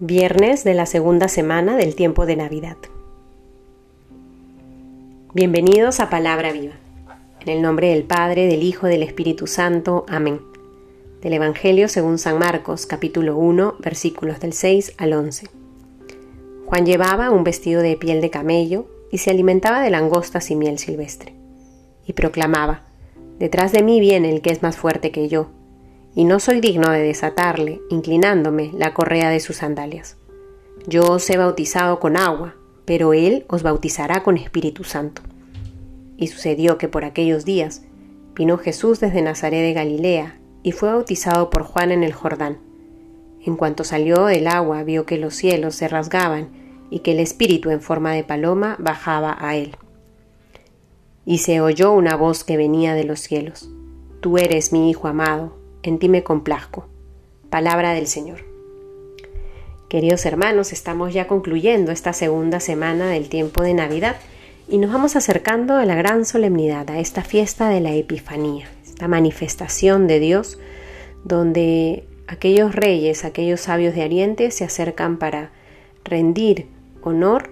Viernes 0.00 0.62
de 0.62 0.74
la 0.74 0.86
segunda 0.86 1.26
semana 1.26 1.76
del 1.76 1.96
tiempo 1.96 2.24
de 2.24 2.36
Navidad. 2.36 2.76
Bienvenidos 5.34 5.98
a 5.98 6.08
Palabra 6.08 6.52
Viva. 6.52 6.74
En 7.40 7.48
el 7.48 7.62
nombre 7.62 7.88
del 7.88 8.04
Padre, 8.04 8.46
del 8.46 8.62
Hijo, 8.62 8.86
del 8.86 9.02
Espíritu 9.02 9.48
Santo. 9.48 10.06
Amén. 10.08 10.40
Del 11.20 11.32
Evangelio 11.32 11.88
según 11.88 12.18
San 12.18 12.38
Marcos, 12.38 12.86
capítulo 12.86 13.36
1, 13.36 13.74
versículos 13.80 14.38
del 14.38 14.52
6 14.52 14.94
al 14.98 15.14
11. 15.14 15.48
Juan 16.66 16.86
llevaba 16.86 17.32
un 17.32 17.42
vestido 17.42 17.82
de 17.82 17.96
piel 17.96 18.20
de 18.20 18.30
camello 18.30 18.86
y 19.10 19.18
se 19.18 19.32
alimentaba 19.32 19.82
de 19.82 19.90
langostas 19.90 20.48
y 20.52 20.54
miel 20.54 20.78
silvestre. 20.78 21.34
Y 22.06 22.12
proclamaba, 22.12 22.82
Detrás 23.40 23.72
de 23.72 23.82
mí 23.82 23.98
viene 23.98 24.30
el 24.30 24.42
que 24.42 24.50
es 24.50 24.62
más 24.62 24.76
fuerte 24.76 25.10
que 25.10 25.26
yo 25.26 25.48
y 26.14 26.24
no 26.24 26.40
soy 26.40 26.60
digno 26.60 26.90
de 26.90 27.00
desatarle, 27.00 27.80
inclinándome, 27.90 28.72
la 28.74 28.94
correa 28.94 29.30
de 29.30 29.40
sus 29.40 29.56
sandalias. 29.56 30.16
Yo 30.86 31.10
os 31.10 31.28
he 31.30 31.36
bautizado 31.36 32.00
con 32.00 32.16
agua, 32.16 32.56
pero 32.84 33.12
él 33.12 33.44
os 33.48 33.62
bautizará 33.62 34.22
con 34.22 34.36
Espíritu 34.36 34.84
Santo. 34.84 35.22
Y 36.16 36.28
sucedió 36.28 36.78
que 36.78 36.88
por 36.88 37.04
aquellos 37.04 37.44
días 37.44 37.82
vino 38.34 38.56
Jesús 38.56 39.00
desde 39.00 39.22
Nazaret 39.22 39.60
de 39.60 39.74
Galilea 39.74 40.38
y 40.62 40.72
fue 40.72 40.88
bautizado 40.88 41.50
por 41.50 41.62
Juan 41.62 41.92
en 41.92 42.02
el 42.02 42.12
Jordán. 42.12 42.58
En 43.44 43.56
cuanto 43.56 43.84
salió 43.84 44.24
del 44.24 44.46
agua 44.48 44.82
vio 44.84 45.06
que 45.06 45.18
los 45.18 45.34
cielos 45.34 45.74
se 45.74 45.88
rasgaban 45.88 46.48
y 46.90 47.00
que 47.00 47.12
el 47.12 47.20
Espíritu 47.20 47.70
en 47.70 47.80
forma 47.80 48.12
de 48.12 48.24
paloma 48.24 48.76
bajaba 48.78 49.36
a 49.38 49.56
él. 49.56 49.76
Y 51.24 51.38
se 51.38 51.60
oyó 51.60 51.92
una 51.92 52.16
voz 52.16 52.44
que 52.44 52.56
venía 52.56 52.94
de 52.94 53.04
los 53.04 53.20
cielos. 53.20 53.68
Tú 54.20 54.38
eres 54.38 54.72
mi 54.72 54.88
Hijo 54.88 55.08
amado, 55.08 55.57
en 55.82 55.98
ti 55.98 56.08
me 56.08 56.22
complazco. 56.22 56.86
Palabra 57.50 57.92
del 57.92 58.06
Señor. 58.06 58.44
Queridos 59.88 60.26
hermanos, 60.26 60.72
estamos 60.72 61.14
ya 61.14 61.26
concluyendo 61.26 61.92
esta 61.92 62.12
segunda 62.12 62.60
semana 62.60 63.08
del 63.08 63.28
tiempo 63.28 63.62
de 63.62 63.72
Navidad 63.74 64.16
y 64.68 64.76
nos 64.78 64.92
vamos 64.92 65.16
acercando 65.16 65.76
a 65.76 65.86
la 65.86 65.94
gran 65.94 66.26
solemnidad, 66.26 66.90
a 66.90 66.98
esta 66.98 67.22
fiesta 67.22 67.70
de 67.70 67.80
la 67.80 67.94
Epifanía, 67.94 68.68
esta 68.84 69.08
manifestación 69.08 70.06
de 70.06 70.20
Dios 70.20 70.58
donde 71.24 72.04
aquellos 72.26 72.74
reyes, 72.74 73.24
aquellos 73.24 73.62
sabios 73.62 73.94
de 73.94 74.04
Oriente 74.04 74.50
se 74.50 74.64
acercan 74.64 75.18
para 75.18 75.52
rendir 76.04 76.68
honor 77.02 77.50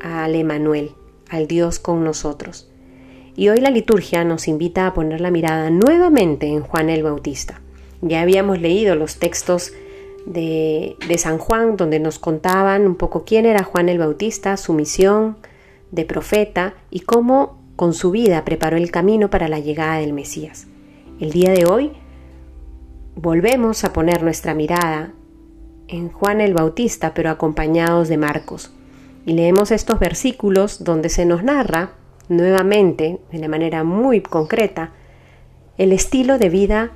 al 0.00 0.34
Emanuel, 0.34 0.92
al 1.28 1.46
Dios 1.46 1.78
con 1.78 2.04
nosotros. 2.04 2.69
Y 3.40 3.48
hoy 3.48 3.56
la 3.56 3.70
liturgia 3.70 4.22
nos 4.22 4.48
invita 4.48 4.86
a 4.86 4.92
poner 4.92 5.22
la 5.22 5.30
mirada 5.30 5.70
nuevamente 5.70 6.46
en 6.46 6.60
Juan 6.60 6.90
el 6.90 7.02
Bautista. 7.02 7.62
Ya 8.02 8.20
habíamos 8.20 8.60
leído 8.60 8.96
los 8.96 9.18
textos 9.18 9.72
de, 10.26 10.94
de, 11.08 11.16
San 11.16 11.38
Juan 11.38 11.78
donde 11.78 12.00
nos 12.00 12.18
contaban 12.18 12.86
un 12.86 12.96
poco 12.96 13.24
quién 13.24 13.46
era 13.46 13.64
Juan 13.64 13.88
el 13.88 13.96
Bautista, 13.96 14.58
su 14.58 14.74
misión 14.74 15.38
de 15.90 16.04
profeta 16.04 16.74
y 16.90 17.00
cómo 17.00 17.62
con 17.76 17.94
su 17.94 18.10
vida 18.10 18.44
preparó 18.44 18.76
el 18.76 18.90
camino 18.90 19.30
para 19.30 19.48
la 19.48 19.58
llegada 19.58 20.00
del 20.00 20.12
Mesías. 20.12 20.66
El 21.18 21.30
día 21.30 21.50
de 21.50 21.64
hoy 21.64 21.92
volvemos 23.16 23.84
a 23.84 23.94
poner 23.94 24.22
nuestra 24.22 24.52
mirada 24.52 25.14
en 25.88 26.10
Juan 26.10 26.42
el 26.42 26.52
Bautista, 26.52 27.14
pero 27.14 27.30
acompañados 27.30 28.08
de 28.08 28.18
Marcos. 28.18 28.70
Y 29.24 29.32
leemos 29.32 29.70
estos 29.70 29.98
versículos 29.98 30.84
donde 30.84 31.08
se 31.08 31.24
nos 31.24 31.42
narra 31.42 31.94
nuevamente, 32.30 33.18
de 33.30 33.38
una 33.38 33.48
manera 33.48 33.84
muy 33.84 34.22
concreta, 34.22 34.92
el 35.76 35.92
estilo 35.92 36.38
de 36.38 36.48
vida 36.48 36.92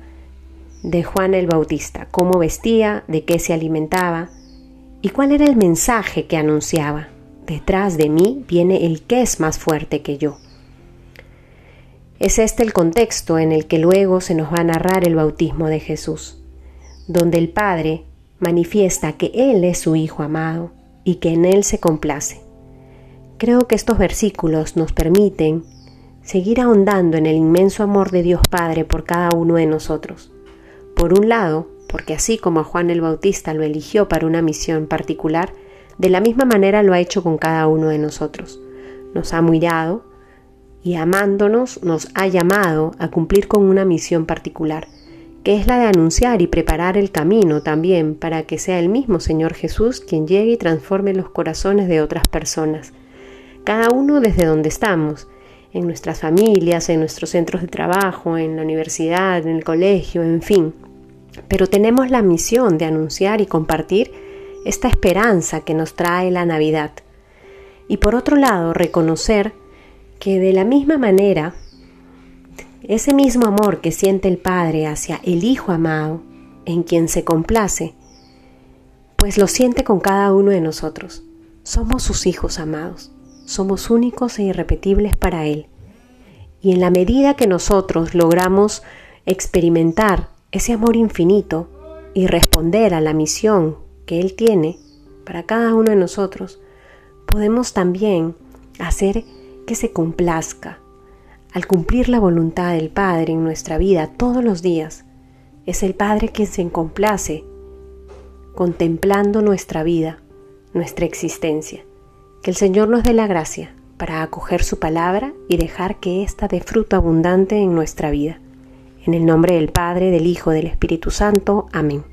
de 0.81 1.03
Juan 1.03 1.33
el 1.33 1.47
Bautista, 1.47 2.07
cómo 2.09 2.39
vestía, 2.39 3.03
de 3.07 3.25
qué 3.25 3.37
se 3.37 3.53
alimentaba 3.53 4.29
y 5.01 5.09
cuál 5.09 5.31
era 5.31 5.45
el 5.45 5.55
mensaje 5.55 6.25
que 6.25 6.37
anunciaba. 6.37 7.09
Detrás 7.45 7.97
de 7.97 8.09
mí 8.09 8.43
viene 8.47 8.85
el 8.85 9.03
que 9.03 9.21
es 9.21 9.39
más 9.39 9.59
fuerte 9.59 10.01
que 10.01 10.17
yo. 10.17 10.37
Es 12.19 12.39
este 12.39 12.63
el 12.63 12.71
contexto 12.71 13.37
en 13.37 13.51
el 13.51 13.65
que 13.65 13.77
luego 13.77 14.21
se 14.21 14.35
nos 14.35 14.53
va 14.53 14.61
a 14.61 14.63
narrar 14.63 15.05
el 15.05 15.15
bautismo 15.15 15.67
de 15.67 15.79
Jesús, 15.79 16.41
donde 17.07 17.39
el 17.39 17.49
Padre 17.49 18.03
manifiesta 18.39 19.13
que 19.13 19.31
Él 19.33 19.63
es 19.63 19.79
su 19.79 19.95
Hijo 19.95 20.23
amado 20.23 20.71
y 21.03 21.15
que 21.15 21.33
en 21.33 21.45
Él 21.45 21.63
se 21.63 21.79
complace. 21.79 22.44
Creo 23.45 23.67
que 23.67 23.75
estos 23.75 23.99
versículos 23.99 24.75
nos 24.75 24.91
permiten 24.91 25.65
seguir 26.23 26.59
ahondando 26.59 27.15
en 27.15 27.27
el 27.27 27.35
inmenso 27.35 27.83
amor 27.83 28.09
de 28.09 28.23
Dios 28.23 28.41
Padre 28.49 28.85
por 28.85 29.03
cada 29.03 29.29
uno 29.35 29.53
de 29.53 29.67
nosotros. 29.67 30.31
Por 30.95 31.13
un 31.13 31.29
lado, 31.29 31.67
porque 31.87 32.15
así 32.15 32.39
como 32.39 32.61
a 32.61 32.63
Juan 32.63 32.89
el 32.89 33.01
Bautista 33.01 33.53
lo 33.53 33.61
eligió 33.61 34.09
para 34.09 34.25
una 34.25 34.41
misión 34.41 34.87
particular, 34.87 35.53
de 35.99 36.09
la 36.09 36.21
misma 36.21 36.45
manera 36.45 36.81
lo 36.81 36.93
ha 36.93 36.99
hecho 36.99 37.21
con 37.21 37.37
cada 37.37 37.67
uno 37.67 37.89
de 37.89 37.99
nosotros. 37.99 38.59
Nos 39.13 39.31
ha 39.31 39.43
mirado 39.43 40.03
y 40.81 40.95
amándonos 40.95 41.83
nos 41.83 42.07
ha 42.15 42.25
llamado 42.25 42.93
a 42.97 43.09
cumplir 43.11 43.47
con 43.47 43.61
una 43.61 43.85
misión 43.85 44.25
particular, 44.25 44.87
que 45.43 45.55
es 45.55 45.67
la 45.67 45.77
de 45.77 45.85
anunciar 45.85 46.41
y 46.41 46.47
preparar 46.47 46.97
el 46.97 47.11
camino 47.11 47.61
también 47.61 48.15
para 48.15 48.41
que 48.41 48.57
sea 48.57 48.79
el 48.79 48.89
mismo 48.89 49.19
Señor 49.19 49.53
Jesús 49.53 50.01
quien 50.01 50.25
llegue 50.25 50.53
y 50.53 50.57
transforme 50.57 51.13
los 51.13 51.29
corazones 51.29 51.87
de 51.87 52.01
otras 52.01 52.27
personas 52.27 52.91
cada 53.65 53.89
uno 53.89 54.21
desde 54.21 54.45
donde 54.45 54.69
estamos, 54.69 55.27
en 55.73 55.87
nuestras 55.87 56.21
familias, 56.21 56.87
en 56.87 56.99
nuestros 57.01 57.31
centros 57.31 57.61
de 57.61 57.67
trabajo, 57.67 58.37
en 58.37 58.55
la 58.55 58.61
universidad, 58.61 59.45
en 59.45 59.57
el 59.57 59.63
colegio, 59.65 60.23
en 60.23 60.41
fin. 60.41 60.73
Pero 61.49 61.67
tenemos 61.67 62.09
la 62.09 62.21
misión 62.21 62.77
de 62.77 62.85
anunciar 62.85 63.41
y 63.41 63.45
compartir 63.45 64.13
esta 64.65 64.87
esperanza 64.87 65.61
que 65.61 65.73
nos 65.73 65.95
trae 65.95 66.31
la 66.31 66.45
Navidad. 66.45 66.91
Y 67.89 67.97
por 67.97 68.15
otro 68.15 68.37
lado, 68.37 68.73
reconocer 68.73 69.51
que 70.19 70.39
de 70.39 70.53
la 70.53 70.63
misma 70.63 70.97
manera, 70.97 71.55
ese 72.83 73.13
mismo 73.13 73.47
amor 73.47 73.81
que 73.81 73.91
siente 73.91 74.29
el 74.29 74.37
Padre 74.37 74.87
hacia 74.87 75.19
el 75.23 75.43
Hijo 75.43 75.71
amado, 75.71 76.21
en 76.65 76.83
quien 76.83 77.09
se 77.09 77.23
complace, 77.23 77.95
pues 79.17 79.37
lo 79.37 79.47
siente 79.47 79.83
con 79.83 79.99
cada 79.99 80.33
uno 80.33 80.51
de 80.51 80.61
nosotros. 80.61 81.23
Somos 81.63 82.03
sus 82.03 82.27
hijos 82.27 82.59
amados 82.59 83.14
somos 83.45 83.89
únicos 83.89 84.39
e 84.39 84.43
irrepetibles 84.43 85.15
para 85.15 85.45
Él. 85.45 85.67
Y 86.61 86.71
en 86.71 86.81
la 86.81 86.89
medida 86.89 87.35
que 87.35 87.47
nosotros 87.47 88.15
logramos 88.15 88.83
experimentar 89.25 90.29
ese 90.51 90.73
amor 90.73 90.95
infinito 90.95 91.69
y 92.13 92.27
responder 92.27 92.93
a 92.93 93.01
la 93.01 93.13
misión 93.13 93.77
que 94.05 94.19
Él 94.19 94.35
tiene 94.35 94.77
para 95.25 95.43
cada 95.43 95.73
uno 95.73 95.91
de 95.91 95.95
nosotros, 95.95 96.59
podemos 97.25 97.73
también 97.73 98.35
hacer 98.79 99.23
que 99.65 99.75
se 99.75 99.91
complazca. 99.91 100.79
Al 101.53 101.67
cumplir 101.67 102.09
la 102.09 102.19
voluntad 102.19 102.73
del 102.73 102.89
Padre 102.89 103.33
en 103.33 103.43
nuestra 103.43 103.77
vida 103.77 104.07
todos 104.07 104.43
los 104.43 104.61
días, 104.61 105.05
es 105.65 105.83
el 105.83 105.95
Padre 105.95 106.29
quien 106.29 106.47
se 106.47 106.69
complace 106.69 107.43
contemplando 108.55 109.41
nuestra 109.41 109.83
vida, 109.83 110.19
nuestra 110.73 111.05
existencia. 111.05 111.83
Que 112.45 112.51
el 112.51 112.57
Señor 112.57 112.89
nos 112.89 113.01
dé 113.01 113.13
la 113.13 113.25
gracia 113.25 113.73
para 113.97 114.21
acoger 114.21 114.63
su 114.63 114.77
palabra 114.77 115.33
y 115.49 115.57
dejar 115.57 115.99
que 115.99 116.21
ésta 116.21 116.47
dé 116.47 116.61
fruto 116.61 116.95
abundante 116.95 117.57
en 117.57 117.73
nuestra 117.73 118.11
vida. 118.11 118.37
En 119.03 119.15
el 119.15 119.25
nombre 119.25 119.55
del 119.55 119.69
Padre, 119.69 120.11
del 120.11 120.27
Hijo, 120.27 120.51
del 120.51 120.67
Espíritu 120.67 121.09
Santo. 121.09 121.65
Amén. 121.71 122.03